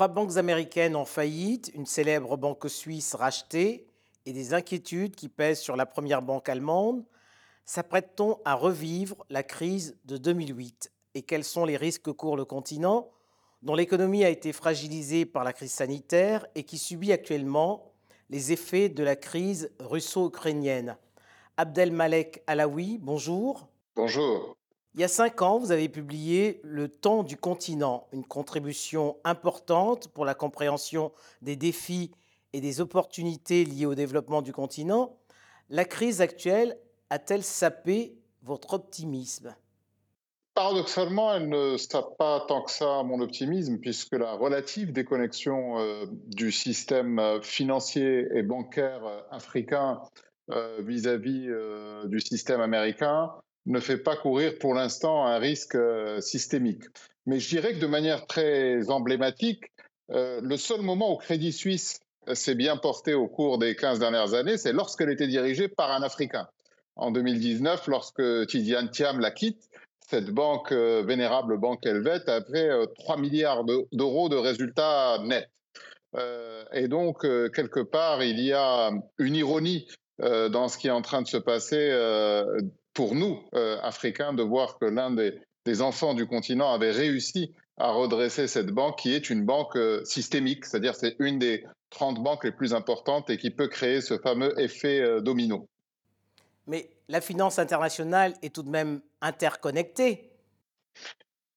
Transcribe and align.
Trois 0.00 0.08
banques 0.08 0.38
américaines 0.38 0.96
en 0.96 1.04
faillite, 1.04 1.70
une 1.74 1.84
célèbre 1.84 2.38
banque 2.38 2.70
suisse 2.70 3.14
rachetée 3.14 3.86
et 4.24 4.32
des 4.32 4.54
inquiétudes 4.54 5.14
qui 5.14 5.28
pèsent 5.28 5.60
sur 5.60 5.76
la 5.76 5.84
première 5.84 6.22
banque 6.22 6.48
allemande. 6.48 7.04
S'apprête-t-on 7.66 8.38
à 8.46 8.54
revivre 8.54 9.26
la 9.28 9.42
crise 9.42 9.98
de 10.06 10.16
2008 10.16 10.90
Et 11.14 11.20
quels 11.20 11.44
sont 11.44 11.66
les 11.66 11.76
risques 11.76 12.04
que 12.04 12.10
court 12.12 12.38
le 12.38 12.46
continent, 12.46 13.10
dont 13.60 13.74
l'économie 13.74 14.24
a 14.24 14.30
été 14.30 14.54
fragilisée 14.54 15.26
par 15.26 15.44
la 15.44 15.52
crise 15.52 15.72
sanitaire 15.72 16.46
et 16.54 16.62
qui 16.62 16.78
subit 16.78 17.12
actuellement 17.12 17.92
les 18.30 18.52
effets 18.52 18.88
de 18.88 19.04
la 19.04 19.16
crise 19.16 19.70
russo-ukrainienne? 19.80 20.96
Abdelmalek 21.58 22.42
Alaoui, 22.46 22.96
bonjour. 22.96 23.68
Bonjour. 23.96 24.56
Il 24.94 25.00
y 25.00 25.04
a 25.04 25.08
cinq 25.08 25.40
ans, 25.40 25.58
vous 25.60 25.70
avez 25.70 25.88
publié 25.88 26.60
Le 26.64 26.88
temps 26.88 27.22
du 27.22 27.36
continent, 27.36 28.08
une 28.12 28.24
contribution 28.24 29.16
importante 29.22 30.08
pour 30.08 30.24
la 30.24 30.34
compréhension 30.34 31.12
des 31.42 31.54
défis 31.54 32.10
et 32.52 32.60
des 32.60 32.80
opportunités 32.80 33.64
liées 33.64 33.86
au 33.86 33.94
développement 33.94 34.42
du 34.42 34.52
continent. 34.52 35.16
La 35.68 35.84
crise 35.84 36.20
actuelle 36.20 36.76
a-t-elle 37.08 37.44
sapé 37.44 38.18
votre 38.42 38.74
optimisme? 38.74 39.54
Paradoxalement, 40.54 41.32
elle 41.34 41.48
ne 41.48 41.76
sape 41.76 42.16
pas 42.18 42.44
tant 42.48 42.62
que 42.62 42.72
ça 42.72 43.04
mon 43.04 43.20
optimisme, 43.20 43.78
puisque 43.78 44.14
la 44.14 44.32
relative 44.32 44.92
déconnexion 44.92 45.78
euh, 45.78 46.06
du 46.26 46.50
système 46.50 47.20
euh, 47.20 47.40
financier 47.40 48.26
et 48.34 48.42
bancaire 48.42 49.06
euh, 49.06 49.20
africain 49.30 50.00
vis-à-vis 50.80 51.48
du 52.06 52.18
système 52.18 52.60
américain 52.60 53.30
ne 53.70 53.80
fait 53.80 53.98
pas 53.98 54.16
courir 54.16 54.58
pour 54.58 54.74
l'instant 54.74 55.26
un 55.26 55.38
risque 55.38 55.76
systémique. 56.20 56.82
Mais 57.26 57.38
je 57.38 57.48
dirais 57.48 57.74
que 57.74 57.80
de 57.80 57.86
manière 57.86 58.26
très 58.26 58.90
emblématique, 58.90 59.64
le 60.08 60.56
seul 60.56 60.80
moment 60.80 61.14
où 61.14 61.16
Crédit 61.16 61.52
Suisse 61.52 62.00
s'est 62.32 62.54
bien 62.54 62.76
porté 62.76 63.14
au 63.14 63.28
cours 63.28 63.58
des 63.58 63.76
15 63.76 63.98
dernières 63.98 64.34
années, 64.34 64.56
c'est 64.56 64.72
lorsqu'elle 64.72 65.10
était 65.10 65.28
dirigée 65.28 65.68
par 65.68 65.90
un 65.92 66.02
Africain 66.02 66.48
en 66.96 67.10
2019, 67.10 67.86
lorsque 67.86 68.46
Tidiane 68.48 68.90
Thiam 68.90 69.20
la 69.20 69.30
quitte, 69.30 69.70
cette 70.10 70.30
banque, 70.30 70.72
euh, 70.72 71.02
vénérable 71.06 71.56
banque 71.56 71.86
helvète, 71.86 72.28
avait 72.28 72.68
3 72.98 73.16
euh, 73.16 73.20
milliards 73.20 73.64
d'euros 73.92 74.28
de 74.28 74.36
résultats 74.36 75.18
nets. 75.24 75.48
Euh, 76.16 76.64
et 76.72 76.88
donc, 76.88 77.22
quelque 77.22 77.80
part, 77.80 78.22
il 78.22 78.40
y 78.40 78.52
a 78.52 78.90
une 79.18 79.36
ironie 79.36 79.86
dans 80.18 80.68
ce 80.68 80.76
qui 80.76 80.88
est 80.88 80.90
en 80.90 81.00
train 81.00 81.22
de 81.22 81.26
se 81.26 81.38
passer 81.38 81.90
pour 82.94 83.14
nous, 83.14 83.40
Africains, 83.82 84.32
de 84.32 84.42
voir 84.42 84.78
que 84.78 84.86
l'un 84.86 85.10
des, 85.10 85.82
enfants 85.82 86.14
du 86.14 86.26
continent 86.26 86.72
avait 86.72 86.90
réussi 86.90 87.54
à 87.76 87.92
redresser 87.92 88.48
cette 88.48 88.70
banque 88.70 88.98
qui 88.98 89.14
est 89.14 89.30
une 89.30 89.44
banque 89.44 89.78
systémique, 90.04 90.64
c'est-à-dire 90.64 90.94
c'est 90.96 91.14
une 91.20 91.38
des 91.38 91.64
30 91.90 92.22
banques 92.22 92.44
les 92.44 92.52
plus 92.52 92.74
importantes 92.74 93.30
et 93.30 93.38
qui 93.38 93.50
peut 93.50 93.68
créer 93.68 94.00
ce 94.00 94.18
fameux 94.18 94.58
effet 94.60 95.20
domino. 95.22 95.68
Mais 96.66 96.90
la 97.08 97.20
finance 97.20 97.58
internationale 97.58 98.34
est 98.42 98.54
tout 98.54 98.62
de 98.62 98.70
même 98.70 99.00
interconnectée. 99.20 100.30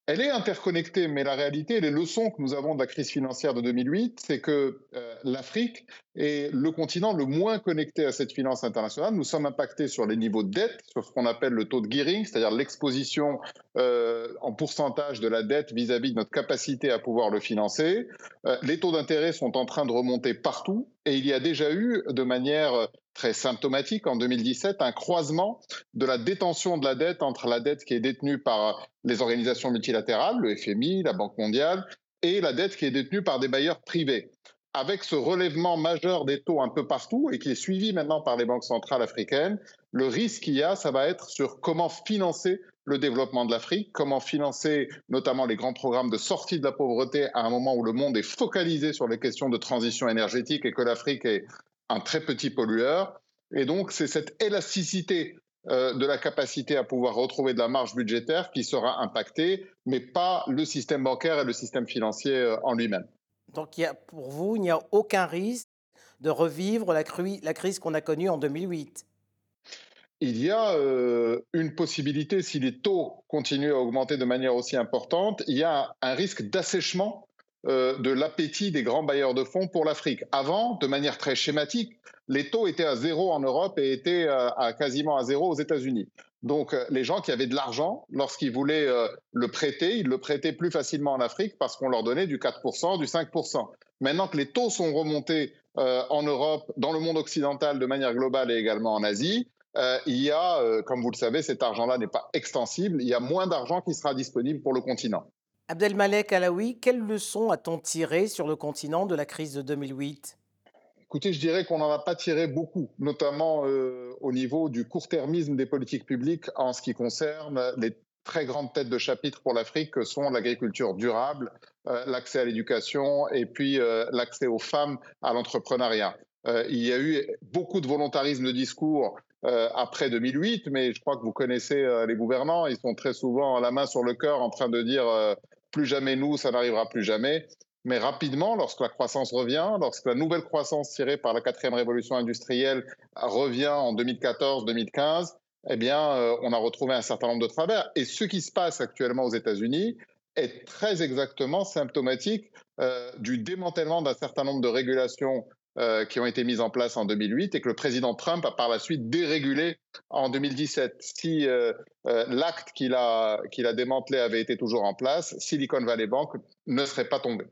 Elle 0.06 0.20
est 0.20 0.30
interconnectée, 0.30 1.08
mais 1.08 1.24
la 1.24 1.34
réalité, 1.34 1.80
les 1.80 1.90
leçons 1.90 2.30
que 2.30 2.42
nous 2.42 2.54
avons 2.54 2.76
de 2.76 2.80
la 2.82 2.88
crise 2.88 3.10
financière 3.10 3.54
de 3.54 3.62
2008, 3.62 4.20
c'est 4.20 4.42
que 4.42 4.82
euh, 4.96 5.16
l'Afrique 5.24 5.86
est 6.18 6.54
le 6.54 6.72
continent 6.72 7.14
le 7.14 7.24
moins 7.24 7.58
connecté 7.58 8.06
à 8.06 8.12
cette 8.12 8.34
finance 8.34 8.66
internationale. 8.66 9.14
Nous 9.14 9.24
sommes 9.24 9.46
impactés 9.46 9.88
sur 9.88 10.06
les 10.06 10.18
niveaux 10.18 10.44
de 10.44 10.52
dette, 10.52 10.78
sur 10.92 11.06
ce 11.06 11.12
qu'on 11.12 11.26
appelle 11.26 11.54
le 11.54 11.70
taux 11.70 11.80
de 11.80 11.90
gearing, 11.90 12.26
c'est-à-dire 12.26 12.52
l'exposition 12.52 13.40
euh, 13.78 14.28
en 14.42 14.52
pourcentage 14.52 15.22
de 15.22 15.30
la 15.30 15.42
dette 15.42 15.72
vis-à-vis 15.72 16.12
de 16.12 16.18
notre 16.18 16.32
capacité 16.32 16.92
à 16.92 17.00
pouvoir 17.00 17.30
le 17.30 17.40
financer. 17.40 18.10
Euh, 18.46 18.58
les 18.62 18.82
taux 18.82 18.92
d'intérêt 18.92 19.32
sont 19.32 19.56
en 19.56 19.66
train 19.66 19.86
de 19.86 19.94
remonter 19.94 20.34
partout 20.34 20.90
et 21.06 21.16
il 21.16 21.26
y 21.26 21.32
a 21.32 21.40
déjà 21.40 21.72
eu, 21.72 22.04
de 22.10 22.24
manière 22.24 22.90
très 23.14 23.34
symptomatique 23.34 24.08
en 24.08 24.16
2017, 24.16 24.78
un 24.82 24.92
croisement 24.92 25.60
de 25.94 26.06
la 26.06 26.18
détention 26.18 26.78
de 26.78 26.86
la 26.86 26.96
dette 26.96 27.22
entre 27.22 27.48
la 27.48 27.60
dette 27.60 27.86
qui 27.86 27.94
est 27.94 28.00
détenue 28.00 28.40
par 28.40 28.88
les 29.04 29.22
organisations 29.22 29.72
multilatérales, 29.72 30.38
le 30.40 30.56
FMI, 30.56 31.04
la 31.04 31.14
Banque 31.14 31.38
mondiale, 31.38 31.86
et 32.22 32.42
la 32.42 32.54
dette 32.54 32.76
qui 32.76 32.86
est 32.86 32.92
détenue 32.92 33.24
par 33.24 33.40
des 33.40 33.48
bailleurs 33.48 33.82
privés. 33.82 34.32
Avec 34.74 35.04
ce 35.04 35.16
relèvement 35.16 35.78
majeur 35.78 36.26
des 36.26 36.42
taux 36.42 36.62
un 36.62 36.70
peu 36.70 36.88
partout 36.88 37.30
et 37.32 37.38
qui 37.38 37.52
est 37.52 37.56
suivi 37.56 37.94
maintenant 37.94 38.22
par 38.22 38.38
les 38.38 38.46
banques 38.46 38.64
centrales 38.64 39.04
africaines, 39.04 39.60
le 39.92 40.08
risque 40.08 40.44
qu'il 40.44 40.56
y 40.56 40.64
a, 40.64 40.76
ça 40.76 40.90
va 40.90 41.08
être 41.08 41.30
sur 41.30 41.60
comment 41.60 41.90
financer 41.90 42.60
le 42.86 42.98
développement 42.98 43.46
de 43.46 43.52
l'Afrique, 43.52 43.92
comment 43.94 44.20
financer 44.20 44.90
notamment 45.10 45.46
les 45.46 45.56
grands 45.56 45.74
programmes 45.74 46.10
de 46.10 46.18
sortie 46.18 46.60
de 46.60 46.64
la 46.64 46.72
pauvreté 46.72 47.28
à 47.34 47.42
un 47.42 47.50
moment 47.50 47.76
où 47.76 47.84
le 47.84 47.94
monde 47.94 48.18
est 48.18 48.24
focalisé 48.24 48.94
sur 48.94 49.08
les 49.08 49.20
questions 49.20 49.50
de 49.50 49.58
transition 49.58 50.10
énergétique 50.10 50.66
et 50.66 50.72
que 50.72 50.82
l'Afrique 50.82 51.26
est 51.26 51.46
un 51.94 52.00
très 52.00 52.22
petit 52.22 52.50
pollueur. 52.50 53.20
Et 53.56 53.66
donc, 53.66 53.92
c'est 53.92 54.08
cette 54.08 54.42
élasticité 54.42 55.38
euh, 55.70 55.94
de 55.94 56.06
la 56.06 56.18
capacité 56.18 56.76
à 56.76 56.84
pouvoir 56.84 57.16
retrouver 57.16 57.54
de 57.54 57.60
la 57.60 57.68
marge 57.68 57.96
budgétaire 57.96 58.52
qui 58.52 58.64
sera 58.64 59.02
impactée, 59.02 59.68
mais 59.86 60.00
pas 60.00 60.44
le 60.48 60.66
système 60.66 61.04
bancaire 61.04 61.40
et 61.40 61.46
le 61.46 61.54
système 61.54 61.88
financier 61.88 62.36
euh, 62.36 62.58
en 62.64 62.74
lui-même. 62.74 63.08
Donc, 63.54 63.78
il 63.78 63.82
y 63.82 63.86
a, 63.86 63.94
pour 63.94 64.30
vous, 64.30 64.56
il 64.56 64.62
n'y 64.62 64.72
a 64.72 64.80
aucun 64.92 65.26
risque 65.26 65.68
de 66.20 66.30
revivre 66.30 66.94
la, 66.94 67.04
la 67.44 67.54
crise 67.54 67.80
qu'on 67.80 67.94
a 67.94 68.02
connue 68.02 68.30
en 68.30 68.38
2008 68.38 69.06
il 70.24 70.42
y 70.42 70.52
a 70.52 70.74
euh, 70.76 71.42
une 71.52 71.76
possibilité, 71.76 72.42
si 72.42 72.58
les 72.58 72.80
taux 72.80 73.26
continuent 73.28 73.74
à 73.74 73.78
augmenter 73.78 74.16
de 74.16 74.24
manière 74.24 74.56
aussi 74.56 74.78
importante, 74.78 75.44
il 75.48 75.58
y 75.58 75.64
a 75.64 75.94
un 76.02 76.14
risque 76.14 76.44
d'assèchement 76.50 77.28
euh, 77.66 77.98
de 77.98 78.12
l'appétit 78.12 78.72
des 78.72 78.84
grands 78.84 79.04
bailleurs 79.04 79.34
de 79.34 79.46
fonds 79.46 79.70
pour 79.70 79.86
l'Afrique. 79.86 80.26
Avant, 80.34 80.76
de 80.82 80.88
manière 80.88 81.18
très 81.18 81.34
schématique, 81.34 81.98
les 82.28 82.50
taux 82.50 82.68
étaient 82.68 82.84
à 82.84 82.98
zéro 82.98 83.32
en 83.32 83.40
Europe 83.40 83.80
et 83.80 83.94
étaient 83.94 84.26
euh, 84.28 84.50
à 84.58 84.74
quasiment 84.74 85.16
à 85.16 85.24
zéro 85.24 85.50
aux 85.50 85.56
États-Unis. 85.56 86.10
Donc 86.42 86.74
euh, 86.74 86.84
les 86.90 87.06
gens 87.06 87.22
qui 87.22 87.32
avaient 87.32 87.48
de 87.48 87.56
l'argent, 87.56 88.06
lorsqu'ils 88.10 88.52
voulaient 88.52 88.86
le 89.32 89.48
prêter, 89.48 89.98
ils 89.98 90.08
le 90.08 90.18
prêtaient 90.18 90.52
plus 90.52 90.72
facilement 90.72 91.14
en 91.14 91.22
Afrique 91.22 91.58
parce 91.58 91.78
qu'on 91.78 91.88
leur 91.88 92.04
donnait 92.04 92.28
du 92.28 92.38
4%, 92.38 93.00
du 93.00 93.06
5%. 93.06 93.70
Maintenant 94.02 94.28
que 94.28 94.36
les 94.36 94.52
taux 94.52 94.70
sont 94.70 94.94
remontés 94.94 95.54
en 95.76 96.22
Europe, 96.22 96.70
dans 96.76 96.92
le 96.92 97.00
monde 97.00 97.18
occidental 97.18 97.80
de 97.80 97.86
manière 97.86 98.14
globale 98.14 98.52
et 98.52 98.56
également 98.56 98.94
en 98.94 99.04
Asie, 99.04 99.50
il 100.06 100.22
y 100.22 100.32
a, 100.32 100.82
comme 100.84 101.02
vous 101.02 101.12
le 101.12 101.16
savez, 101.16 101.42
cet 101.42 101.64
argent-là 101.64 101.98
n'est 101.98 102.08
pas 102.08 102.30
extensible, 102.34 103.02
il 103.02 103.08
y 103.08 103.14
a 103.14 103.22
moins 103.22 103.48
d'argent 103.48 103.80
qui 103.80 103.94
sera 103.94 104.14
disponible 104.14 104.62
pour 104.62 104.74
le 104.74 104.82
continent. 104.82 105.32
Abdelmalek 105.74 106.32
Alaoui, 106.34 106.78
quelles 106.80 107.00
leçons 107.00 107.50
a-t-on 107.50 107.80
tirées 107.80 108.28
sur 108.28 108.46
le 108.46 108.56
continent 108.56 109.08
de 109.08 109.16
la 109.16 109.26
crise 109.26 109.56
de 109.56 109.64
2008 109.64 110.38
Écoutez, 111.02 111.34
je 111.34 111.40
dirais 111.40 111.66
qu'on 111.66 111.80
n'en 111.80 111.90
a 111.90 111.98
pas 111.98 112.14
tiré 112.14 112.46
beaucoup, 112.46 112.92
notamment 113.00 113.66
euh, 113.66 114.16
au 114.22 114.32
niveau 114.32 114.70
du 114.70 114.88
court-termisme 114.88 115.56
des 115.56 115.66
politiques 115.66 116.06
publiques 116.06 116.46
en 116.58 116.74
ce 116.74 116.84
qui 116.84 116.94
concerne 116.94 117.60
les 117.78 117.98
très 118.24 118.46
grandes 118.46 118.72
têtes 118.72 118.88
de 118.88 119.00
chapitre 119.00 119.42
pour 119.42 119.56
l'Afrique 119.56 119.90
que 119.90 120.04
sont 120.04 120.30
l'agriculture 120.30 120.94
durable, 120.94 121.52
euh, 121.88 122.04
l'accès 122.06 122.42
à 122.42 122.46
l'éducation 122.46 123.28
et 123.30 123.48
puis 123.48 123.80
euh, 123.80 124.06
l'accès 124.12 124.46
aux 124.46 124.60
femmes 124.60 125.00
à 125.24 125.34
l'entrepreneuriat. 125.34 126.16
il 126.70 126.86
y 126.86 126.94
a 126.94 127.00
eu 127.00 127.26
beaucoup 127.42 127.82
de 127.82 127.88
volontarisme 127.88 128.46
de 128.46 128.52
discours 128.52 129.20
après 129.42 130.10
2008, 130.12 130.68
mais 130.68 130.94
je 130.94 131.02
crois 131.02 131.18
que 131.18 131.24
vous 131.24 131.34
connaissez 131.34 131.84
les 132.08 132.16
gouvernants, 132.16 132.66
ils 132.68 132.78
sont 132.78 132.96
très 132.96 133.14
souvent 133.14 133.60
la 133.60 133.72
main 133.72 133.86
sur 133.86 134.04
le 134.04 134.14
cœur 134.14 134.42
en 134.42 134.50
train 134.50 134.70
de 134.70 134.82
dire 134.82 135.04
plus 135.74 135.86
jamais 135.86 136.16
nous, 136.16 136.38
ça 136.38 136.52
n'arrivera 136.52 136.88
plus 136.88 137.04
jamais. 137.04 137.46
Mais 137.84 137.98
rapidement, 137.98 138.56
lorsque 138.56 138.80
la 138.80 138.88
croissance 138.88 139.34
revient, 139.34 139.70
lorsque 139.82 140.06
la 140.06 140.16
nouvelle 140.16 140.44
croissance 140.44 140.92
tirée 140.92 141.18
par 141.18 141.34
la 141.34 141.42
quatrième 141.42 141.74
révolution 141.74 142.16
industrielle 142.16 142.86
revient 143.18 143.68
en 143.68 143.94
2014-2015, 143.94 145.34
eh 145.70 145.76
bien, 145.76 146.00
euh, 146.00 146.36
on 146.44 146.54
a 146.54 146.58
retrouvé 146.58 146.94
un 146.94 147.02
certain 147.02 147.28
nombre 147.28 147.42
de 147.42 147.52
travers. 147.52 147.90
Et 147.96 148.06
ce 148.06 148.24
qui 148.24 148.42
se 148.42 148.52
passe 148.52 148.80
actuellement 148.80 149.26
aux 149.26 149.34
États-Unis 149.34 149.98
est 150.38 150.66
très 150.66 151.04
exactement 151.04 151.66
symptomatique 151.66 152.52
euh, 152.80 153.12
du 153.20 153.38
démantèlement 153.40 154.02
d'un 154.02 154.14
certain 154.14 154.46
nombre 154.46 154.62
de 154.62 154.68
régulations 154.68 155.46
euh, 155.80 156.06
qui 156.06 156.20
ont 156.20 156.28
été 156.28 156.44
mises 156.44 156.62
en 156.62 156.70
place 156.70 156.98
en 156.98 157.06
2008 157.06 157.56
et 157.56 157.62
que 157.62 157.68
le 157.68 157.74
président 157.74 158.14
Trump 158.14 158.46
a 158.46 158.52
par 158.52 158.70
la 158.70 158.78
suite 158.78 159.10
dérégulé 159.10 159.80
en 160.12 160.30
2017. 160.30 160.98
Si 161.00 161.48
euh, 161.48 161.74
euh, 162.06 162.26
l'acte 162.28 162.74
qu'il 162.76 162.94
a, 162.94 163.42
qu'il 163.52 163.66
a 163.66 163.74
démantelé 163.74 164.20
avait 164.20 164.40
été 164.40 164.56
toujours 164.56 164.84
en 164.84 164.94
place, 164.94 165.36
Silicon 165.40 165.84
Valley 165.84 166.06
Bank 166.06 166.34
ne 166.68 166.86
serait 166.86 167.10
pas 167.10 167.20
tombé. 167.20 167.46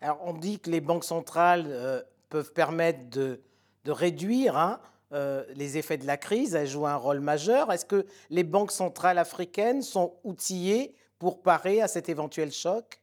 Alors 0.00 0.18
on 0.24 0.32
dit 0.32 0.58
que 0.58 0.70
les 0.70 0.80
banques 0.80 1.04
centrales 1.04 2.04
peuvent 2.30 2.52
permettre 2.52 3.08
de, 3.10 3.40
de 3.84 3.92
réduire 3.92 4.56
hein, 4.56 4.80
les 5.54 5.78
effets 5.78 5.98
de 5.98 6.08
la 6.08 6.16
crise, 6.16 6.56
elles 6.56 6.66
jouent 6.66 6.88
un 6.88 6.96
rôle 6.96 7.20
majeur. 7.20 7.70
Est-ce 7.72 7.84
que 7.84 8.06
les 8.30 8.42
banques 8.42 8.72
centrales 8.72 9.18
africaines 9.18 9.82
sont 9.82 10.14
outillées 10.24 10.96
pour 11.20 11.42
parer 11.42 11.80
à 11.80 11.86
cet 11.86 12.08
éventuel 12.08 12.50
choc? 12.50 13.00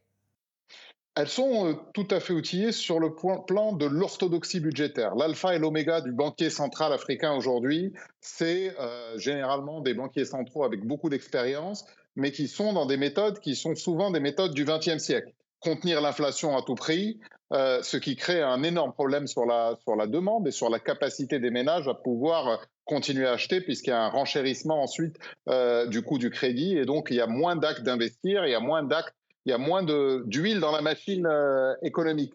Elles 1.18 1.28
sont 1.28 1.66
euh, 1.66 1.72
tout 1.94 2.06
à 2.12 2.20
fait 2.20 2.32
outillées 2.32 2.70
sur 2.70 3.00
le 3.00 3.12
plan 3.12 3.72
de 3.72 3.86
l'orthodoxie 3.86 4.60
budgétaire. 4.60 5.16
L'alpha 5.16 5.52
et 5.56 5.58
l'oméga 5.58 6.00
du 6.00 6.12
banquier 6.12 6.48
central 6.48 6.92
africain 6.92 7.32
aujourd'hui, 7.32 7.92
c'est 8.20 8.72
euh, 8.78 9.18
généralement 9.18 9.80
des 9.80 9.94
banquiers 9.94 10.24
centraux 10.24 10.62
avec 10.62 10.86
beaucoup 10.86 11.08
d'expérience, 11.10 11.84
mais 12.14 12.30
qui 12.30 12.46
sont 12.46 12.72
dans 12.72 12.86
des 12.86 12.96
méthodes 12.96 13.40
qui 13.40 13.56
sont 13.56 13.74
souvent 13.74 14.12
des 14.12 14.20
méthodes 14.20 14.54
du 14.54 14.64
XXe 14.64 14.98
siècle. 14.98 15.32
contenir 15.58 16.00
l'inflation 16.00 16.56
à 16.56 16.62
tout 16.62 16.76
prix, 16.76 17.18
euh, 17.52 17.82
ce 17.82 17.96
qui 17.96 18.14
crée 18.14 18.40
un 18.40 18.62
énorme 18.62 18.92
problème 18.92 19.26
sur 19.26 19.44
la, 19.44 19.76
sur 19.82 19.96
la 19.96 20.06
demande 20.06 20.46
et 20.46 20.52
sur 20.52 20.70
la 20.70 20.78
capacité 20.78 21.40
des 21.40 21.50
ménages 21.50 21.88
à 21.88 21.94
pouvoir 21.94 22.60
continuer 22.84 23.26
à 23.26 23.32
acheter, 23.32 23.60
puisqu'il 23.60 23.90
y 23.90 23.92
a 23.92 24.04
un 24.04 24.08
renchérissement 24.08 24.80
ensuite 24.80 25.16
du 25.88 26.02
coût 26.02 26.18
du 26.18 26.30
crédit, 26.30 26.78
et 26.78 26.84
donc 26.84 27.08
il 27.10 27.16
y 27.16 27.20
a 27.20 27.26
moins 27.26 27.56
d'actes 27.56 27.82
d'investir, 27.82 28.46
il 28.46 28.52
y 28.52 28.54
a 28.54 28.60
moins 28.60 28.84
d'actes, 28.84 29.17
il 29.48 29.52
y 29.52 29.54
a 29.54 29.58
moins 29.58 29.82
d'huile 29.82 30.60
dans 30.60 30.72
la 30.72 30.82
machine 30.82 31.26
euh, 31.26 31.74
économique. 31.80 32.34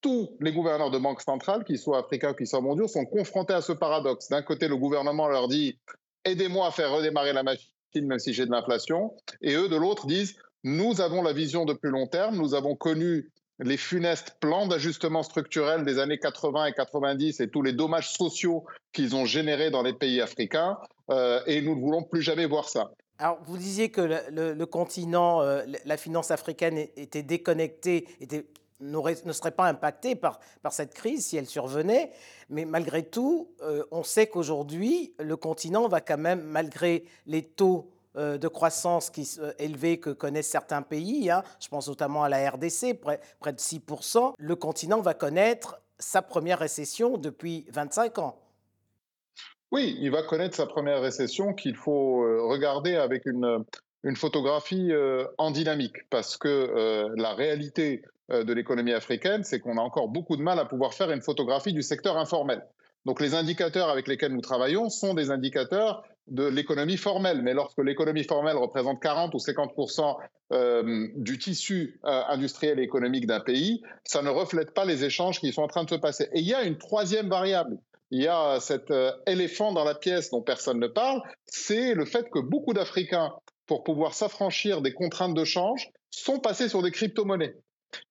Tous 0.00 0.30
les 0.40 0.50
gouverneurs 0.50 0.90
de 0.90 0.96
banques 0.96 1.20
centrales, 1.20 1.62
qu'ils 1.62 1.78
soient 1.78 1.98
africains 1.98 2.30
ou 2.30 2.34
qu'ils 2.34 2.46
soient 2.46 2.62
mondiaux, 2.62 2.88
sont 2.88 3.04
confrontés 3.04 3.52
à 3.52 3.60
ce 3.60 3.72
paradoxe. 3.72 4.30
D'un 4.30 4.40
côté, 4.40 4.66
le 4.66 4.78
gouvernement 4.78 5.28
leur 5.28 5.48
dit 5.48 5.78
aidez-moi 6.24 6.66
à 6.66 6.70
faire 6.70 6.90
redémarrer 6.90 7.34
la 7.34 7.42
machine, 7.42 7.68
même 7.96 8.18
si 8.18 8.32
j'ai 8.32 8.46
de 8.46 8.50
l'inflation, 8.50 9.12
et 9.42 9.56
eux, 9.56 9.68
de 9.68 9.76
l'autre, 9.76 10.06
disent 10.06 10.36
nous 10.64 11.02
avons 11.02 11.22
la 11.22 11.34
vision 11.34 11.66
de 11.66 11.74
plus 11.74 11.90
long 11.90 12.06
terme, 12.06 12.36
nous 12.36 12.54
avons 12.54 12.74
connu 12.74 13.30
les 13.58 13.76
funestes 13.76 14.36
plans 14.40 14.66
d'ajustement 14.66 15.22
structurel 15.22 15.84
des 15.84 15.98
années 15.98 16.18
80 16.18 16.66
et 16.66 16.72
90 16.72 17.40
et 17.40 17.50
tous 17.50 17.60
les 17.60 17.74
dommages 17.74 18.10
sociaux 18.10 18.64
qu'ils 18.94 19.14
ont 19.14 19.26
générés 19.26 19.70
dans 19.70 19.82
les 19.82 19.92
pays 19.92 20.22
africains, 20.22 20.78
euh, 21.10 21.42
et 21.46 21.60
nous 21.60 21.74
ne 21.74 21.80
voulons 21.80 22.04
plus 22.04 22.22
jamais 22.22 22.46
voir 22.46 22.70
ça. 22.70 22.90
Alors, 23.20 23.38
vous 23.46 23.56
disiez 23.56 23.90
que 23.90 24.00
le, 24.00 24.66
continent, 24.66 25.42
euh, 25.42 25.64
la 25.84 25.96
finance 25.96 26.30
africaine 26.30 26.78
était 26.78 27.24
déconnectée, 27.24 28.06
ne 28.80 29.32
serait 29.32 29.50
pas 29.50 29.66
impactée 29.66 30.14
par, 30.14 30.38
cette 30.70 30.94
crise 30.94 31.26
si 31.26 31.36
elle 31.36 31.46
survenait, 31.46 32.12
mais 32.48 32.64
malgré 32.64 33.02
tout, 33.02 33.48
euh, 33.62 33.82
on 33.90 34.04
sait 34.04 34.28
qu'aujourd'hui, 34.28 35.14
le 35.18 35.36
continent 35.36 35.88
va 35.88 36.00
quand 36.00 36.18
même, 36.18 36.42
malgré 36.42 37.04
les 37.26 37.42
taux 37.42 37.90
euh, 38.16 38.38
de 38.38 38.46
croissance 38.46 39.10
qui, 39.10 39.28
élevés 39.58 39.98
que 39.98 40.10
connaissent 40.10 40.50
certains 40.50 40.82
pays, 40.82 41.28
hein. 41.28 41.42
je 41.58 41.66
pense 41.66 41.88
notamment 41.88 42.22
à 42.22 42.28
la 42.28 42.48
RDC, 42.48 43.00
près, 43.00 43.20
près 43.40 43.52
de 43.52 43.58
6%, 43.58 44.34
le 44.38 44.56
continent 44.56 45.00
va 45.00 45.14
connaître 45.14 45.80
sa 45.98 46.22
première 46.22 46.60
récession 46.60 47.18
depuis 47.18 47.66
25 47.70 48.18
ans. 48.18 48.38
Oui, 49.70 49.96
il 50.00 50.10
va 50.10 50.22
connaître 50.22 50.56
sa 50.56 50.66
première 50.66 51.00
récession 51.00 51.52
qu'il 51.52 51.76
faut 51.76 52.22
euh, 52.22 52.42
regarder 52.42 52.96
avec 52.96 53.26
une, 53.26 53.64
photographie 54.14 54.90
en 55.36 55.50
dynamique, 55.50 56.08
parce 56.08 56.38
que 56.38 57.12
la 57.16 57.34
réalité 57.34 58.02
de 58.30 58.52
l'économie 58.54 58.94
africaine, 58.94 59.44
c'est 59.44 59.60
qu'on 59.60 59.76
a 59.76 59.82
encore 59.82 60.08
beaucoup 60.08 60.36
de 60.36 60.42
mal 60.42 60.58
à 60.58 60.64
pouvoir 60.64 60.94
faire 60.94 61.10
une 61.10 61.20
photographie 61.20 61.74
du 61.74 61.82
secteur 61.82 62.16
informel. 62.16 62.62
Donc 63.04 63.20
les 63.20 63.34
indicateurs 63.34 63.88
avec 63.88 64.08
lesquels 64.08 64.32
nous 64.32 64.40
travaillons 64.40 64.88
sont 64.88 65.14
des 65.14 65.30
indicateurs 65.30 66.04
de 66.30 66.46
l'économie 66.46 66.96
formelle. 66.96 67.42
Mais 67.42 67.54
lorsque 67.54 67.78
l'économie 67.78 68.24
formelle 68.24 68.56
représente 68.56 69.00
40 69.00 69.34
ou 69.34 69.38
50% 69.38 70.16
euh, 70.52 71.08
du 71.16 71.38
tissu 71.38 72.00
euh, 72.04 72.22
industriel 72.28 72.78
et 72.78 72.82
économique 72.82 73.26
d'un 73.26 73.40
pays, 73.40 73.82
ça 74.04 74.22
ne 74.22 74.28
reflète 74.28 74.72
pas 74.72 74.84
les 74.84 75.04
échanges 75.04 75.40
qui 75.40 75.52
sont 75.52 75.62
en 75.62 75.68
train 75.68 75.84
de 75.84 75.90
se 75.90 75.94
passer. 75.94 76.28
Et 76.32 76.40
il 76.40 76.46
y 76.46 76.54
a 76.54 76.62
une 76.62 76.76
troisième 76.76 77.28
variable. 77.28 77.78
Il 78.10 78.22
y 78.22 78.28
a 78.28 78.58
cet 78.60 78.90
euh, 78.90 79.12
éléphant 79.26 79.72
dans 79.72 79.84
la 79.84 79.94
pièce 79.94 80.30
dont 80.30 80.42
personne 80.42 80.80
ne 80.80 80.86
parle, 80.86 81.20
c'est 81.46 81.94
le 81.94 82.04
fait 82.04 82.30
que 82.30 82.38
beaucoup 82.38 82.72
d'Africains, 82.72 83.32
pour 83.66 83.84
pouvoir 83.84 84.14
s'affranchir 84.14 84.80
des 84.80 84.92
contraintes 84.92 85.34
de 85.34 85.44
change, 85.44 85.90
sont 86.10 86.38
passés 86.38 86.68
sur 86.68 86.82
des 86.82 86.90
crypto-monnaies. 86.90 87.54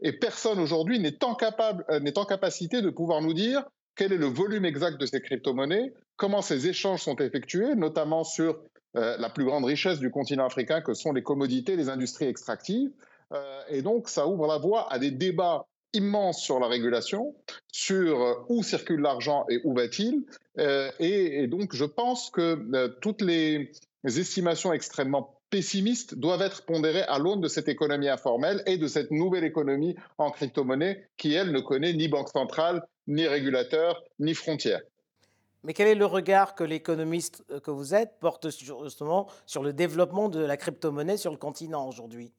Et 0.02 0.14
personne 0.14 0.60
aujourd'hui 0.60 1.00
n'est 1.00 1.24
en, 1.24 1.32
en 1.34 2.26
capacité 2.26 2.82
de 2.82 2.90
pouvoir 2.90 3.22
nous 3.22 3.34
dire 3.34 3.64
quel 3.96 4.14
est 4.14 4.18
le 4.18 4.28
volume 4.28 4.66
exact 4.66 5.00
de 5.02 5.06
ces 5.06 5.20
crypto-monnaies, 5.20 5.92
comment 6.16 6.42
ces 6.42 6.68
échanges 6.68 7.02
sont 7.02 7.16
effectués, 7.16 7.76
notamment 7.76 8.24
sur 8.24 8.60
euh, 8.96 9.18
la 9.18 9.30
plus 9.30 9.44
grande 9.44 9.66
richesse 9.66 10.00
du 10.00 10.12
continent 10.12 10.46
africain, 10.46 10.82
que 10.82 10.94
sont 10.94 11.12
les 11.12 11.24
commodités, 11.24 11.76
les 11.76 11.90
industries 11.90 12.26
extractives. 12.26 12.92
Euh, 13.34 13.62
et 13.70 13.82
donc, 13.82 14.08
ça 14.08 14.28
ouvre 14.28 14.48
la 14.48 14.60
voie 14.60 14.92
à 14.92 15.00
des 15.00 15.12
débats 15.12 15.66
immenses 15.98 16.42
sur 16.42 16.60
la 16.60 16.68
régulation, 16.68 17.36
sur 17.72 18.22
euh, 18.22 18.34
où 18.50 18.64
circule 18.64 19.02
l'argent 19.02 19.46
et 19.50 19.60
où 19.64 19.74
va-t-il. 19.74 20.26
Et, 21.00 21.44
et, 21.44 21.48
donc, 21.48 21.76
je 21.76 21.86
pense 21.86 22.32
que 22.32 22.88
toutes 23.00 23.22
les 23.22 23.72
estimations 24.04 24.74
extrêmement 24.74 25.38
pessimistes 25.50 26.16
doivent 26.16 26.42
être 26.42 26.66
pondérées 26.66 27.04
à 27.04 27.20
l'aune 27.20 27.42
de 27.42 27.48
cette 27.48 27.70
économie 27.70 28.10
informelle 28.10 28.64
et 28.66 28.78
de 28.78 28.88
cette 28.88 29.12
nouvelle 29.12 29.44
économie 29.44 29.96
en 30.18 30.32
crypto-monnaie 30.32 31.10
qui, 31.18 31.34
elle, 31.34 31.52
ne 31.52 31.60
connaît 31.60 31.94
ni 31.94 32.08
banque 32.08 32.30
centrale, 32.30 32.86
ni 33.08 33.28
régulateur, 33.28 34.04
ni 34.20 34.34
frontières. 34.34 34.82
Mais 35.64 35.74
quel 35.74 35.88
est 35.88 35.96
le 35.96 36.06
regard 36.06 36.56
que 36.56 36.64
l'économiste 36.64 37.44
euh, 37.52 37.60
que 37.60 37.72
vous 37.72 37.94
êtes 37.94 38.20
porte 38.20 38.50
justement 38.50 39.28
sur 39.46 39.64
le 39.64 39.74
développement 39.74 40.30
de 40.30 40.40
la 40.40 40.58
crypto-monnaie 40.58 41.18
sur 41.18 41.32
le 41.32 41.38
continent 41.38 41.88
aujourd'hui? 41.88 42.32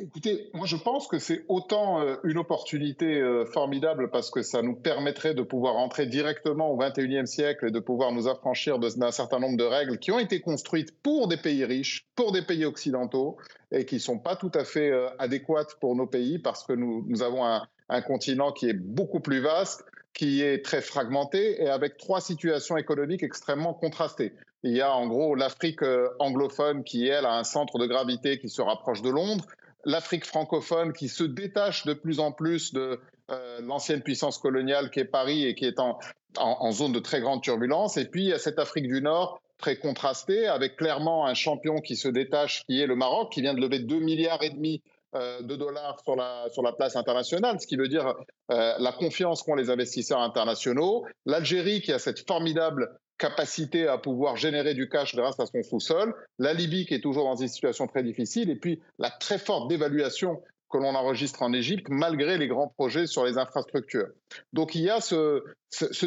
Écoutez, 0.00 0.48
moi 0.54 0.66
je 0.66 0.76
pense 0.76 1.08
que 1.08 1.18
c'est 1.18 1.44
autant 1.48 2.00
euh, 2.00 2.16
une 2.22 2.38
opportunité 2.38 3.20
euh, 3.20 3.44
formidable 3.44 4.10
parce 4.10 4.30
que 4.30 4.42
ça 4.42 4.62
nous 4.62 4.76
permettrait 4.76 5.34
de 5.34 5.42
pouvoir 5.42 5.76
entrer 5.76 6.06
directement 6.06 6.70
au 6.70 6.78
21e 6.78 7.26
siècle 7.26 7.66
et 7.66 7.70
de 7.72 7.80
pouvoir 7.80 8.12
nous 8.12 8.28
affranchir 8.28 8.78
d'un 8.78 9.10
certain 9.10 9.40
nombre 9.40 9.56
de 9.56 9.64
règles 9.64 9.98
qui 9.98 10.12
ont 10.12 10.20
été 10.20 10.40
construites 10.40 10.92
pour 11.02 11.26
des 11.26 11.36
pays 11.36 11.64
riches, 11.64 12.06
pour 12.14 12.30
des 12.30 12.42
pays 12.42 12.64
occidentaux 12.64 13.38
et 13.72 13.84
qui 13.84 13.96
ne 13.96 14.00
sont 14.00 14.18
pas 14.18 14.36
tout 14.36 14.52
à 14.54 14.64
fait 14.64 14.92
adéquates 15.18 15.76
pour 15.80 15.96
nos 15.96 16.06
pays 16.06 16.38
parce 16.38 16.64
que 16.64 16.72
nous, 16.72 17.22
avons 17.22 17.44
un, 17.44 18.02
continent 18.02 18.52
qui 18.52 18.68
est 18.68 18.74
beaucoup 18.74 19.20
plus 19.20 19.40
vaste, 19.40 19.84
qui 20.14 20.42
est 20.42 20.64
très 20.64 20.80
fragmenté 20.80 21.60
et 21.62 21.68
avec 21.68 21.96
trois 21.96 22.20
situations 22.20 22.76
économiques 22.76 23.22
extrêmement 23.22 23.74
contrastées. 23.74 24.32
Il 24.64 24.76
y 24.76 24.80
a 24.80 24.92
en 24.92 25.06
gros 25.06 25.34
l'Afrique 25.36 25.82
euh, 25.82 26.08
anglophone 26.18 26.82
qui, 26.82 27.06
elle, 27.06 27.26
a 27.26 27.34
un 27.34 27.44
centre 27.44 27.78
de 27.78 27.86
gravité 27.86 28.38
qui 28.38 28.48
se 28.48 28.60
rapproche 28.60 29.02
de 29.02 29.10
Londres, 29.10 29.44
l'Afrique 29.84 30.24
francophone 30.24 30.92
qui 30.92 31.08
se 31.08 31.24
détache 31.24 31.84
de 31.86 31.94
plus 31.94 32.20
en 32.20 32.32
plus 32.32 32.72
de 32.72 33.00
euh, 33.30 33.60
l'ancienne 33.62 34.02
puissance 34.02 34.38
coloniale 34.38 34.90
qui 34.90 35.00
est 35.00 35.04
Paris 35.04 35.44
et 35.44 35.54
qui 35.54 35.64
est 35.66 35.78
en, 35.78 35.98
en, 36.38 36.72
zone 36.72 36.92
de 36.92 36.98
très 36.98 37.20
grande 37.20 37.42
turbulence, 37.42 37.96
et 37.96 38.06
puis 38.06 38.24
il 38.24 38.28
y 38.28 38.32
a 38.32 38.38
cette 38.38 38.58
Afrique 38.58 38.86
du 38.86 39.02
Nord 39.02 39.40
très 39.58 39.76
contrastée, 39.76 40.46
avec 40.46 40.76
clairement 40.76 41.26
un 41.26 41.34
champion 41.34 41.80
qui 41.80 41.96
se 41.96 42.08
détache, 42.08 42.64
qui 42.66 42.80
est 42.80 42.86
le 42.86 42.94
Maroc, 42.94 43.32
qui 43.32 43.42
vient 43.42 43.54
de 43.54 43.60
lever 43.60 43.80
2 43.80 43.98
milliards 43.98 44.42
et 44.42 44.50
demi 44.50 44.82
euh, 45.14 45.42
de 45.42 45.56
dollars 45.56 45.98
sur 46.04 46.16
la, 46.16 46.46
sur 46.50 46.62
la 46.62 46.72
place 46.72 46.94
internationale, 46.94 47.60
ce 47.60 47.66
qui 47.66 47.76
veut 47.76 47.88
dire 47.88 48.14
euh, 48.52 48.74
la 48.78 48.92
confiance 48.92 49.42
qu'ont 49.42 49.54
les 49.54 49.70
investisseurs 49.70 50.20
internationaux. 50.20 51.06
L'Algérie 51.26 51.80
qui 51.80 51.92
a 51.92 51.98
cette 51.98 52.26
formidable 52.26 52.98
capacité 53.18 53.88
à 53.88 53.98
pouvoir 53.98 54.36
générer 54.36 54.74
du 54.74 54.88
cash 54.88 55.14
grâce 55.14 55.38
à 55.40 55.46
son 55.46 55.62
sous-sol. 55.62 56.14
La 56.38 56.52
Libye 56.54 56.86
qui 56.86 56.94
est 56.94 57.00
toujours 57.00 57.24
dans 57.24 57.36
une 57.36 57.48
situation 57.48 57.86
très 57.86 58.02
difficile. 58.02 58.48
Et 58.48 58.56
puis 58.56 58.80
la 58.98 59.10
très 59.10 59.38
forte 59.38 59.68
dévaluation 59.68 60.40
que 60.70 60.78
l'on 60.78 60.94
enregistre 60.94 61.42
en 61.42 61.52
Égypte 61.52 61.86
malgré 61.88 62.38
les 62.38 62.48
grands 62.48 62.68
projets 62.68 63.06
sur 63.06 63.24
les 63.24 63.38
infrastructures. 63.38 64.08
Donc 64.52 64.74
il 64.74 64.82
y 64.82 64.90
a 64.90 65.00
ce, 65.00 65.42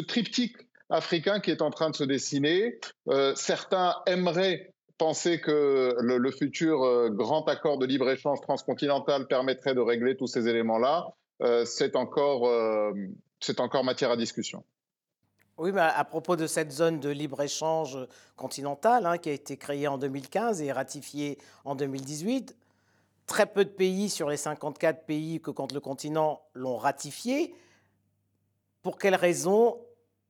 triptyque 0.00 0.56
africain 0.88 1.40
qui 1.40 1.50
est 1.50 1.62
en 1.62 1.70
train 1.70 1.90
de 1.90 1.96
se 1.96 2.04
dessiner. 2.04 2.78
Euh, 3.08 3.34
certains 3.34 3.96
aimeraient 4.06 4.72
penser 4.98 5.40
que 5.40 5.96
le, 5.98 6.30
futur 6.30 6.84
euh, 6.84 7.10
grand 7.10 7.48
accord 7.48 7.78
de 7.78 7.86
libre-échange 7.86 8.40
transcontinental 8.40 9.26
permettrait 9.26 9.74
de 9.74 9.80
régler 9.80 10.16
tous 10.16 10.28
ces 10.28 10.48
éléments-là, 10.48 11.08
euh, 11.42 11.64
c'est 11.64 11.96
encore 11.96 12.44
matière 13.84 14.10
à 14.12 14.16
discussion. 14.16 14.64
Oui, 15.58 15.70
mais 15.72 15.80
à 15.80 16.04
propos 16.04 16.36
de 16.36 16.46
cette 16.46 16.72
zone 16.72 16.98
de 16.98 17.10
libre-échange 17.10 17.98
continentale 18.36 19.06
hein, 19.06 19.18
qui 19.18 19.28
a 19.28 19.32
été 19.32 19.56
créée 19.56 19.86
en 19.86 19.98
2015 19.98 20.62
et 20.62 20.72
ratifiée 20.72 21.38
en 21.64 21.74
2018, 21.74 22.56
très 23.26 23.46
peu 23.46 23.64
de 23.64 23.70
pays 23.70 24.08
sur 24.08 24.30
les 24.30 24.38
54 24.38 25.04
pays 25.04 25.40
que 25.40 25.50
compte 25.50 25.72
le 25.72 25.80
continent 25.80 26.42
l'ont 26.54 26.78
ratifiée. 26.78 27.54
Pour 28.82 28.98
quelles 28.98 29.14
raisons 29.14 29.78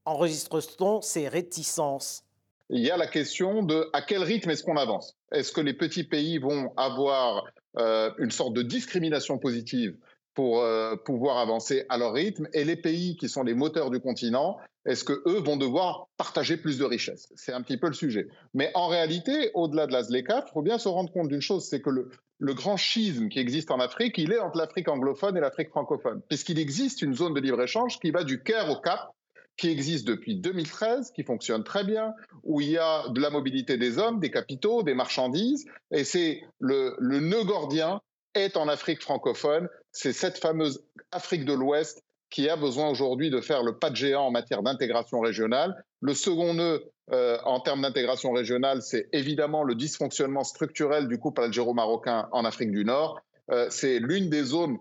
enregistre-t-on 0.04 1.00
ces 1.00 1.28
réticences? 1.28 2.24
Il 2.68 2.80
y 2.80 2.90
a 2.90 2.96
la 2.96 3.06
question 3.06 3.62
de 3.62 3.90
à 3.92 4.02
quel 4.02 4.22
rythme 4.22 4.50
est-ce 4.50 4.64
qu'on 4.64 4.76
avance? 4.76 5.16
Est-ce 5.30 5.52
que 5.52 5.60
les 5.60 5.74
petits 5.74 6.04
pays 6.04 6.38
vont 6.38 6.72
avoir 6.76 7.44
euh, 7.78 8.10
une 8.18 8.30
sorte 8.30 8.54
de 8.54 8.62
discrimination 8.62 9.38
positive 9.38 9.96
pour 10.34 10.60
euh, 10.60 10.96
pouvoir 10.96 11.38
avancer 11.38 11.84
à 11.88 11.98
leur 11.98 12.12
rythme. 12.12 12.48
Et 12.52 12.64
les 12.64 12.76
pays 12.76 13.16
qui 13.16 13.28
sont 13.28 13.42
les 13.42 13.54
moteurs 13.54 13.90
du 13.90 14.00
continent, 14.00 14.58
est-ce 14.84 15.04
que 15.04 15.22
eux 15.26 15.40
vont 15.40 15.56
devoir 15.56 16.08
partager 16.16 16.56
plus 16.56 16.78
de 16.78 16.84
richesses? 16.84 17.32
C'est 17.36 17.52
un 17.52 17.62
petit 17.62 17.76
peu 17.76 17.86
le 17.86 17.92
sujet. 17.92 18.28
Mais 18.54 18.70
en 18.74 18.88
réalité, 18.88 19.50
au-delà 19.54 19.86
de 19.86 19.92
la 19.92 20.02
ZLECA, 20.02 20.44
il 20.48 20.52
faut 20.52 20.62
bien 20.62 20.78
se 20.78 20.88
rendre 20.88 21.12
compte 21.12 21.28
d'une 21.28 21.40
chose, 21.40 21.66
c'est 21.68 21.80
que 21.80 21.90
le, 21.90 22.10
le 22.38 22.54
grand 22.54 22.76
schisme 22.76 23.28
qui 23.28 23.38
existe 23.38 23.70
en 23.70 23.78
Afrique, 23.78 24.18
il 24.18 24.32
est 24.32 24.40
entre 24.40 24.58
l'Afrique 24.58 24.88
anglophone 24.88 25.36
et 25.36 25.40
l'Afrique 25.40 25.70
francophone, 25.70 26.20
puisqu'il 26.28 26.58
existe 26.58 27.02
une 27.02 27.14
zone 27.14 27.34
de 27.34 27.40
libre-échange 27.40 28.00
qui 28.00 28.10
va 28.10 28.24
du 28.24 28.42
Caire 28.42 28.70
au 28.70 28.80
Cap, 28.80 29.10
qui 29.56 29.68
existe 29.68 30.06
depuis 30.06 30.36
2013, 30.36 31.12
qui 31.12 31.22
fonctionne 31.22 31.62
très 31.62 31.84
bien, 31.84 32.14
où 32.42 32.60
il 32.60 32.70
y 32.70 32.78
a 32.78 33.08
de 33.10 33.20
la 33.20 33.30
mobilité 33.30 33.76
des 33.76 33.98
hommes, 33.98 34.18
des 34.18 34.30
capitaux, 34.30 34.82
des 34.82 34.94
marchandises, 34.94 35.66
et 35.92 36.02
c'est 36.02 36.42
le, 36.58 36.96
le 36.98 37.20
nœud 37.20 37.44
gordien 37.44 38.00
est 38.34 38.56
en 38.56 38.68
Afrique 38.68 39.00
francophone. 39.00 39.68
C'est 39.92 40.12
cette 40.12 40.38
fameuse 40.38 40.84
Afrique 41.10 41.44
de 41.44 41.52
l'Ouest 41.52 42.02
qui 42.30 42.48
a 42.48 42.56
besoin 42.56 42.88
aujourd'hui 42.88 43.30
de 43.30 43.40
faire 43.40 43.62
le 43.62 43.78
pas 43.78 43.90
de 43.90 43.96
géant 43.96 44.26
en 44.26 44.30
matière 44.30 44.62
d'intégration 44.62 45.20
régionale. 45.20 45.84
Le 46.00 46.14
second 46.14 46.54
nœud 46.54 46.90
euh, 47.12 47.36
en 47.44 47.60
termes 47.60 47.82
d'intégration 47.82 48.32
régionale, 48.32 48.80
c'est 48.80 49.08
évidemment 49.12 49.64
le 49.64 49.74
dysfonctionnement 49.74 50.44
structurel 50.44 51.08
du 51.08 51.18
couple 51.18 51.42
algéro-marocain 51.42 52.28
en 52.32 52.44
Afrique 52.44 52.72
du 52.72 52.84
Nord. 52.84 53.20
c'est 53.68 53.98
l'une 53.98 54.30
des 54.30 54.44
zones 54.44 54.78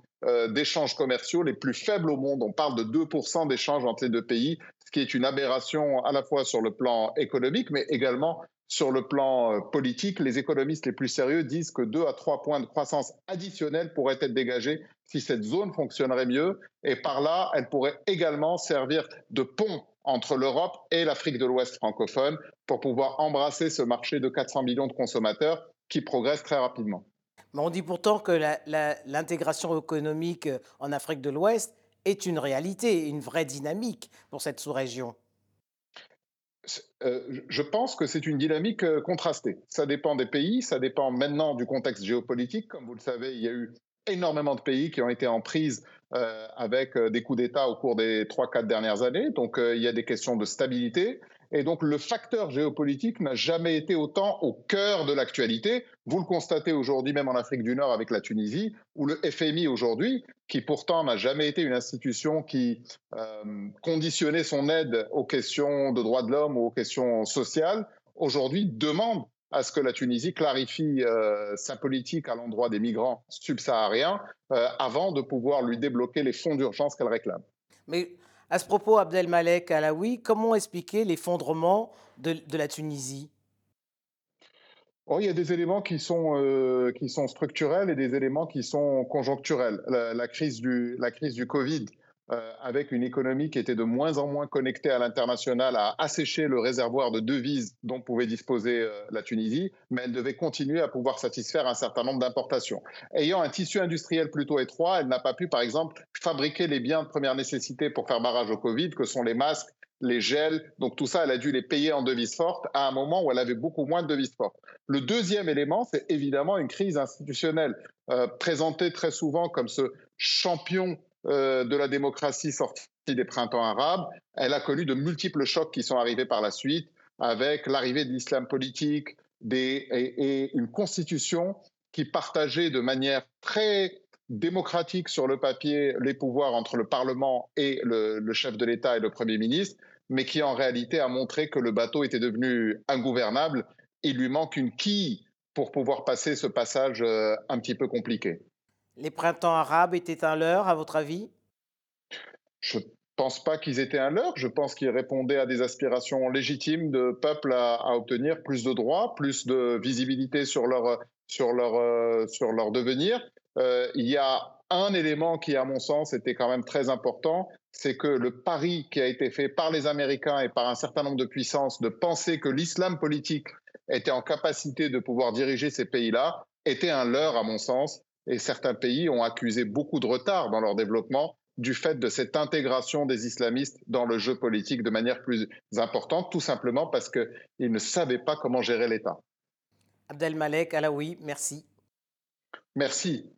d'échanges 0.49 0.95
commerciaux 0.95 1.43
les 1.43 1.53
plus 1.53 1.73
faibles 1.73 2.11
au 2.11 2.17
monde. 2.17 2.43
On 2.43 2.51
parle 2.51 2.75
de 2.75 2.83
2% 2.83 3.47
d'échanges 3.47 3.85
entre 3.85 4.03
les 4.03 4.09
deux 4.09 4.25
pays, 4.25 4.59
ce 4.85 4.91
qui 4.91 4.99
est 4.99 5.13
une 5.13 5.25
aberration 5.25 6.03
à 6.05 6.11
la 6.11 6.23
fois 6.23 6.45
sur 6.45 6.61
le 6.61 6.71
plan 6.71 7.13
économique, 7.17 7.71
mais 7.71 7.85
également 7.89 8.41
sur 8.67 8.91
le 8.91 9.05
plan 9.05 9.61
politique. 9.61 10.19
Les 10.19 10.39
économistes 10.39 10.85
les 10.85 10.93
plus 10.93 11.09
sérieux 11.09 11.43
disent 11.43 11.71
que 11.71 11.81
2 11.81 12.05
à 12.05 12.13
3 12.13 12.41
points 12.41 12.61
de 12.61 12.65
croissance 12.65 13.13
additionnels 13.27 13.93
pourraient 13.93 14.17
être 14.21 14.33
dégagés 14.33 14.81
si 15.05 15.19
cette 15.19 15.43
zone 15.43 15.73
fonctionnerait 15.73 16.25
mieux. 16.25 16.59
Et 16.83 16.95
par 16.95 17.19
là, 17.19 17.51
elle 17.53 17.67
pourrait 17.67 17.99
également 18.07 18.57
servir 18.57 19.07
de 19.29 19.43
pont 19.43 19.83
entre 20.05 20.37
l'Europe 20.37 20.77
et 20.89 21.03
l'Afrique 21.03 21.37
de 21.37 21.45
l'Ouest 21.45 21.75
francophone 21.75 22.37
pour 22.65 22.79
pouvoir 22.79 23.19
embrasser 23.19 23.69
ce 23.69 23.81
marché 23.81 24.21
de 24.21 24.29
400 24.29 24.63
millions 24.63 24.87
de 24.87 24.93
consommateurs 24.93 25.67
qui 25.89 25.99
progresse 25.99 26.41
très 26.43 26.57
rapidement. 26.57 27.03
Mais 27.53 27.61
on 27.61 27.69
dit 27.69 27.81
pourtant 27.81 28.19
que 28.19 28.39
l'intégration 29.05 29.77
économique 29.79 30.49
en 30.79 30.91
Afrique 30.91 31.21
de 31.21 31.29
l'Ouest 31.29 31.73
est 32.05 32.25
une 32.25 32.39
réalité, 32.39 33.07
une 33.07 33.19
vraie 33.19 33.45
dynamique 33.45 34.09
pour 34.29 34.41
cette 34.41 34.59
sous-région. 34.59 35.15
Euh, 37.03 37.41
je 37.49 37.61
pense 37.61 37.95
que 37.95 38.05
c'est 38.05 38.25
une 38.25 38.37
dynamique 38.37 38.83
euh, 38.83 39.01
contrastée. 39.01 39.57
Ça 39.67 39.85
dépend 39.85 40.15
des 40.15 40.27
pays, 40.27 40.61
ça 40.61 40.79
dépend 40.79 41.09
maintenant 41.11 41.55
du 41.55 41.65
contexte 41.65 42.03
géopolitique. 42.03 42.67
Comme 42.67 42.85
vous 42.85 42.93
le 42.93 42.99
savez, 42.99 43.33
il 43.33 43.41
y 43.41 43.47
a 43.47 43.51
eu 43.51 43.73
énormément 44.07 44.55
de 44.55 44.61
pays 44.61 44.91
qui 44.91 45.01
ont 45.01 45.09
été 45.09 45.27
en 45.27 45.41
prise 45.41 45.83
euh, 46.13 46.45
avec 46.57 46.97
euh, 46.97 47.09
des 47.09 47.23
coups 47.23 47.37
d'État 47.37 47.69
au 47.69 47.75
cours 47.77 47.95
des 47.95 48.25
3-4 48.25 48.67
dernières 48.67 49.01
années. 49.01 49.29
Donc 49.29 49.57
euh, 49.57 49.77
il 49.77 49.81
y 49.81 49.87
a 49.87 49.93
des 49.93 50.03
questions 50.03 50.35
de 50.35 50.43
stabilité. 50.43 51.21
Et 51.53 51.63
donc 51.63 51.83
le 51.83 51.97
facteur 51.97 52.51
géopolitique 52.51 53.21
n'a 53.21 53.33
jamais 53.33 53.77
été 53.77 53.95
autant 53.95 54.37
au 54.41 54.51
cœur 54.51 55.05
de 55.05 55.13
l'actualité. 55.13 55.85
Vous 56.05 56.19
le 56.19 56.25
constatez 56.25 56.73
aujourd'hui 56.73 57.13
même 57.13 57.29
en 57.29 57.35
Afrique 57.35 57.63
du 57.63 57.77
Nord 57.77 57.93
avec 57.93 58.09
la 58.09 58.19
Tunisie, 58.19 58.75
où 58.95 59.05
le 59.05 59.21
FMI 59.23 59.67
aujourd'hui, 59.67 60.25
qui 60.49 60.59
pourtant 60.59 61.05
n'a 61.05 61.15
jamais 61.15 61.47
été 61.47 61.61
une 61.61 61.73
institution 61.73 62.43
qui 62.43 62.81
conditionnait 63.81 64.43
son 64.43 64.69
aide 64.69 65.07
aux 65.11 65.25
questions 65.25 65.91
de 65.91 66.01
droits 66.01 66.23
de 66.23 66.31
l'homme 66.31 66.57
ou 66.57 66.67
aux 66.67 66.71
questions 66.71 67.25
sociales, 67.25 67.85
aujourd'hui 68.15 68.65
demande 68.65 69.23
à 69.51 69.63
ce 69.63 69.71
que 69.71 69.79
la 69.79 69.93
Tunisie 69.93 70.33
clarifie 70.33 71.03
euh, 71.03 71.55
sa 71.55 71.75
politique 71.75 72.29
à 72.29 72.35
l'endroit 72.35 72.69
des 72.69 72.79
migrants 72.79 73.23
subsahariens 73.29 74.21
euh, 74.51 74.67
avant 74.79 75.11
de 75.11 75.21
pouvoir 75.21 75.61
lui 75.61 75.77
débloquer 75.77 76.23
les 76.23 76.33
fonds 76.33 76.55
d'urgence 76.55 76.95
qu'elle 76.95 77.07
réclame. 77.07 77.41
Mais 77.87 78.11
à 78.49 78.59
ce 78.59 78.65
propos, 78.65 78.97
Abdelmalek 78.97 79.71
Alaoui, 79.71 80.21
comment 80.21 80.55
expliquer 80.55 81.03
l'effondrement 81.03 81.91
de, 82.17 82.35
la 82.53 82.67
Tunisie? 82.67 83.29
Oh, 85.07 85.19
il 85.19 85.25
y 85.25 85.29
a 85.29 85.33
des 85.33 85.51
éléments 85.51 85.81
qui 85.81 85.99
sont, 85.99 86.37
euh, 86.37 86.91
qui 86.93 87.09
sont 87.09 87.27
structurels 87.27 87.89
et 87.89 87.95
des 87.95 88.15
éléments 88.15 88.47
qui 88.47 88.63
sont 88.63 89.03
conjoncturels. 89.05 89.81
La, 89.87 90.27
crise, 90.27 90.61
du, 90.61 90.95
la 90.99 91.11
crise 91.11 91.33
du 91.33 91.47
Covid 91.47 91.85
euh, 92.31 92.53
avec 92.61 92.91
une 92.91 93.03
économie 93.03 93.49
qui 93.49 93.59
était 93.59 93.75
de 93.75 93.83
moins 93.83 94.17
en 94.17 94.27
moins 94.27 94.47
connectée 94.47 94.89
à 94.89 94.99
l'international, 94.99 95.75
a 95.75 95.95
asséché 95.97 96.47
le 96.47 96.59
réservoir 96.59 97.11
de 97.11 97.19
devises 97.19 97.75
dont 97.83 97.99
pouvait 97.99 98.27
disposer 98.27 98.81
euh, 98.81 98.91
la 99.11 99.21
Tunisie, 99.21 99.71
mais 99.89 100.03
elle 100.05 100.13
devait 100.13 100.35
continuer 100.35 100.79
à 100.79 100.87
pouvoir 100.87 101.19
satisfaire 101.19 101.67
un 101.67 101.73
certain 101.73 102.03
nombre 102.03 102.19
d'importations. 102.19 102.81
Ayant 103.13 103.41
un 103.41 103.49
tissu 103.49 103.79
industriel 103.79 104.31
plutôt 104.31 104.59
étroit, 104.59 105.01
elle 105.01 105.07
n'a 105.07 105.19
pas 105.19 105.33
pu, 105.33 105.49
par 105.49 105.61
exemple, 105.61 106.05
fabriquer 106.21 106.67
les 106.67 106.79
biens 106.79 107.03
de 107.03 107.09
première 107.09 107.35
nécessité 107.35 107.89
pour 107.89 108.07
faire 108.07 108.21
barrage 108.21 108.49
au 108.49 108.57
Covid, 108.57 108.91
que 108.91 109.03
sont 109.03 109.23
les 109.23 109.33
masques, 109.33 109.67
les 110.01 110.21
gels. 110.21 110.71
Donc 110.79 110.95
tout 110.95 111.07
ça, 111.07 111.23
elle 111.23 111.31
a 111.31 111.37
dû 111.37 111.51
les 111.51 111.61
payer 111.61 111.91
en 111.91 112.01
devises 112.01 112.35
fortes 112.35 112.65
à 112.73 112.87
un 112.87 112.91
moment 112.91 113.23
où 113.23 113.31
elle 113.31 113.39
avait 113.39 113.55
beaucoup 113.55 113.85
moins 113.85 114.03
de 114.03 114.07
devises 114.07 114.35
fortes. 114.35 114.55
Le 114.87 115.01
deuxième 115.01 115.49
élément, 115.49 115.87
c'est 115.91 116.05
évidemment 116.09 116.57
une 116.57 116.67
crise 116.67 116.97
institutionnelle, 116.97 117.75
euh, 118.09 118.27
présentée 118.27 118.91
très 118.91 119.11
souvent 119.11 119.47
comme 119.49 119.67
ce 119.67 119.93
champion 120.17 120.97
euh, 121.27 121.63
de 121.63 121.75
la 121.75 121.87
démocratie 121.87 122.51
sortie 122.51 122.87
des 123.07 123.25
printemps 123.25 123.63
arabes. 123.63 124.07
Elle 124.33 124.53
a 124.53 124.59
connu 124.59 124.85
de 124.85 124.95
multiples 124.95 125.45
chocs 125.45 125.71
qui 125.71 125.83
sont 125.83 125.97
arrivés 125.97 126.25
par 126.25 126.41
la 126.41 126.49
suite, 126.49 126.89
avec 127.19 127.67
l'arrivée 127.67 128.05
de 128.05 128.11
l'islam 128.11 128.47
politique 128.47 129.17
et, 129.51 130.51
une 130.55 130.67
constitution 130.67 131.55
qui 131.91 132.05
partageait 132.05 132.71
de 132.71 132.79
manière 132.79 133.21
très 133.41 134.01
démocratique 134.29 135.09
sur 135.09 135.27
le 135.27 135.39
papier 135.39 135.93
les 135.99 136.15
pouvoirs 136.15 136.53
entre 136.53 136.77
le 136.77 136.85
Parlement 136.87 137.49
et 137.55 137.81
le, 137.83 138.33
chef 138.33 138.57
de 138.57 138.65
l'État 138.65 138.97
et 138.97 138.99
le 138.99 139.11
Premier 139.11 139.37
ministre, 139.37 139.75
mais 140.09 140.25
qui 140.25 140.41
en 140.41 140.55
réalité 140.55 140.99
a 140.99 141.07
montré 141.07 141.49
que 141.49 141.59
le 141.59 141.71
bateau 141.71 142.03
était 142.03 142.19
devenu 142.19 142.81
ingouvernable. 142.87 143.65
Il 144.03 144.17
lui 144.17 144.29
manque 144.29 144.57
une 144.57 144.71
quille 144.71 145.25
pour 145.53 145.71
pouvoir 145.71 146.05
passer 146.05 146.35
ce 146.35 146.47
passage 146.47 147.01
euh, 147.01 147.35
un 147.49 147.59
petit 147.59 147.75
peu 147.75 147.87
compliqué. 147.87 148.39
Les 148.97 149.11
printemps 149.11 149.55
arabes 149.55 149.95
étaient 149.95 150.23
un 150.23 150.35
leurre, 150.35 150.67
à 150.67 150.75
votre 150.75 150.95
avis? 150.95 151.29
Je 152.59 152.77
ne 152.77 152.83
pense 153.15 153.43
pas 153.43 153.57
qu'ils 153.57 153.79
étaient 153.79 153.97
un 153.97 154.09
leurre. 154.09 154.33
Je 154.35 154.47
pense 154.47 154.75
qu'ils 154.75 154.89
répondaient 154.89 155.39
à 155.39 155.45
des 155.45 155.61
aspirations 155.61 156.29
légitimes 156.29 156.91
de 156.91 157.11
peuples 157.11 157.53
à, 157.53 157.95
obtenir 157.95 158.43
plus 158.43 158.63
de 158.63 158.73
droits, 158.73 159.15
plus 159.15 159.47
de 159.47 159.79
visibilité 159.81 160.45
sur 160.45 160.67
leur, 160.67 160.99
sur 161.27 161.53
leur, 161.53 161.75
euh, 161.75 162.27
sur 162.27 162.51
leur 162.51 162.71
devenir. 162.71 163.21
Euh, 163.57 163.89
il 163.95 164.07
y 164.07 164.17
a 164.17 164.57
un 164.69 164.93
élément 164.93 165.37
qui, 165.37 165.55
à 165.55 165.65
mon 165.65 165.79
sens, 165.79 166.13
était 166.13 166.33
quand 166.33 166.49
même 166.49 166.63
très 166.63 166.89
important, 166.89 167.49
c'est 167.71 167.97
que 167.97 168.07
le 168.07 168.41
pari 168.41 168.87
qui 168.91 169.01
a 169.01 169.07
été 169.07 169.29
fait 169.29 169.49
par 169.49 169.71
les 169.71 169.87
Américains 169.87 170.39
et 170.39 170.49
par 170.49 170.67
un 170.67 170.75
certain 170.75 171.03
nombre 171.03 171.17
de 171.17 171.25
puissances 171.25 171.81
de 171.81 171.89
penser 171.89 172.39
que 172.39 172.49
l'islam 172.49 172.97
politique 172.99 173.47
était 173.89 174.11
en 174.11 174.21
capacité 174.21 174.89
de 174.89 174.99
pouvoir 174.99 175.33
diriger 175.33 175.69
ces 175.69 175.85
pays-là 175.85 176.45
était 176.65 176.89
un 176.89 177.05
leurre, 177.05 177.35
à 177.37 177.43
mon 177.43 177.57
sens, 177.57 178.01
et 178.27 178.39
certains 178.39 178.73
pays 178.73 179.09
ont 179.09 179.23
accusé 179.23 179.65
beaucoup 179.65 179.99
de 179.99 180.07
retard 180.07 180.49
dans 180.51 180.59
leur 180.59 180.75
développement 180.75 181.35
du 181.57 181.73
fait 181.73 181.99
de 181.99 182.07
cette 182.07 182.35
intégration 182.35 183.05
des 183.05 183.27
islamistes 183.27 183.77
dans 183.87 184.05
le 184.05 184.17
jeu 184.17 184.35
politique 184.37 184.83
de 184.83 184.89
manière 184.89 185.21
plus 185.21 185.47
importante, 185.77 186.31
tout 186.31 186.39
simplement 186.39 186.87
parce 186.87 187.09
qu'ils 187.09 187.71
ne 187.71 187.79
savaient 187.79 188.23
pas 188.23 188.35
comment 188.35 188.61
gérer 188.61 188.87
l'État. 188.87 189.19
Abdelmalek 190.09 190.73
Alaoui, 190.73 191.17
merci. 191.21 191.65
Merci. 192.75 193.31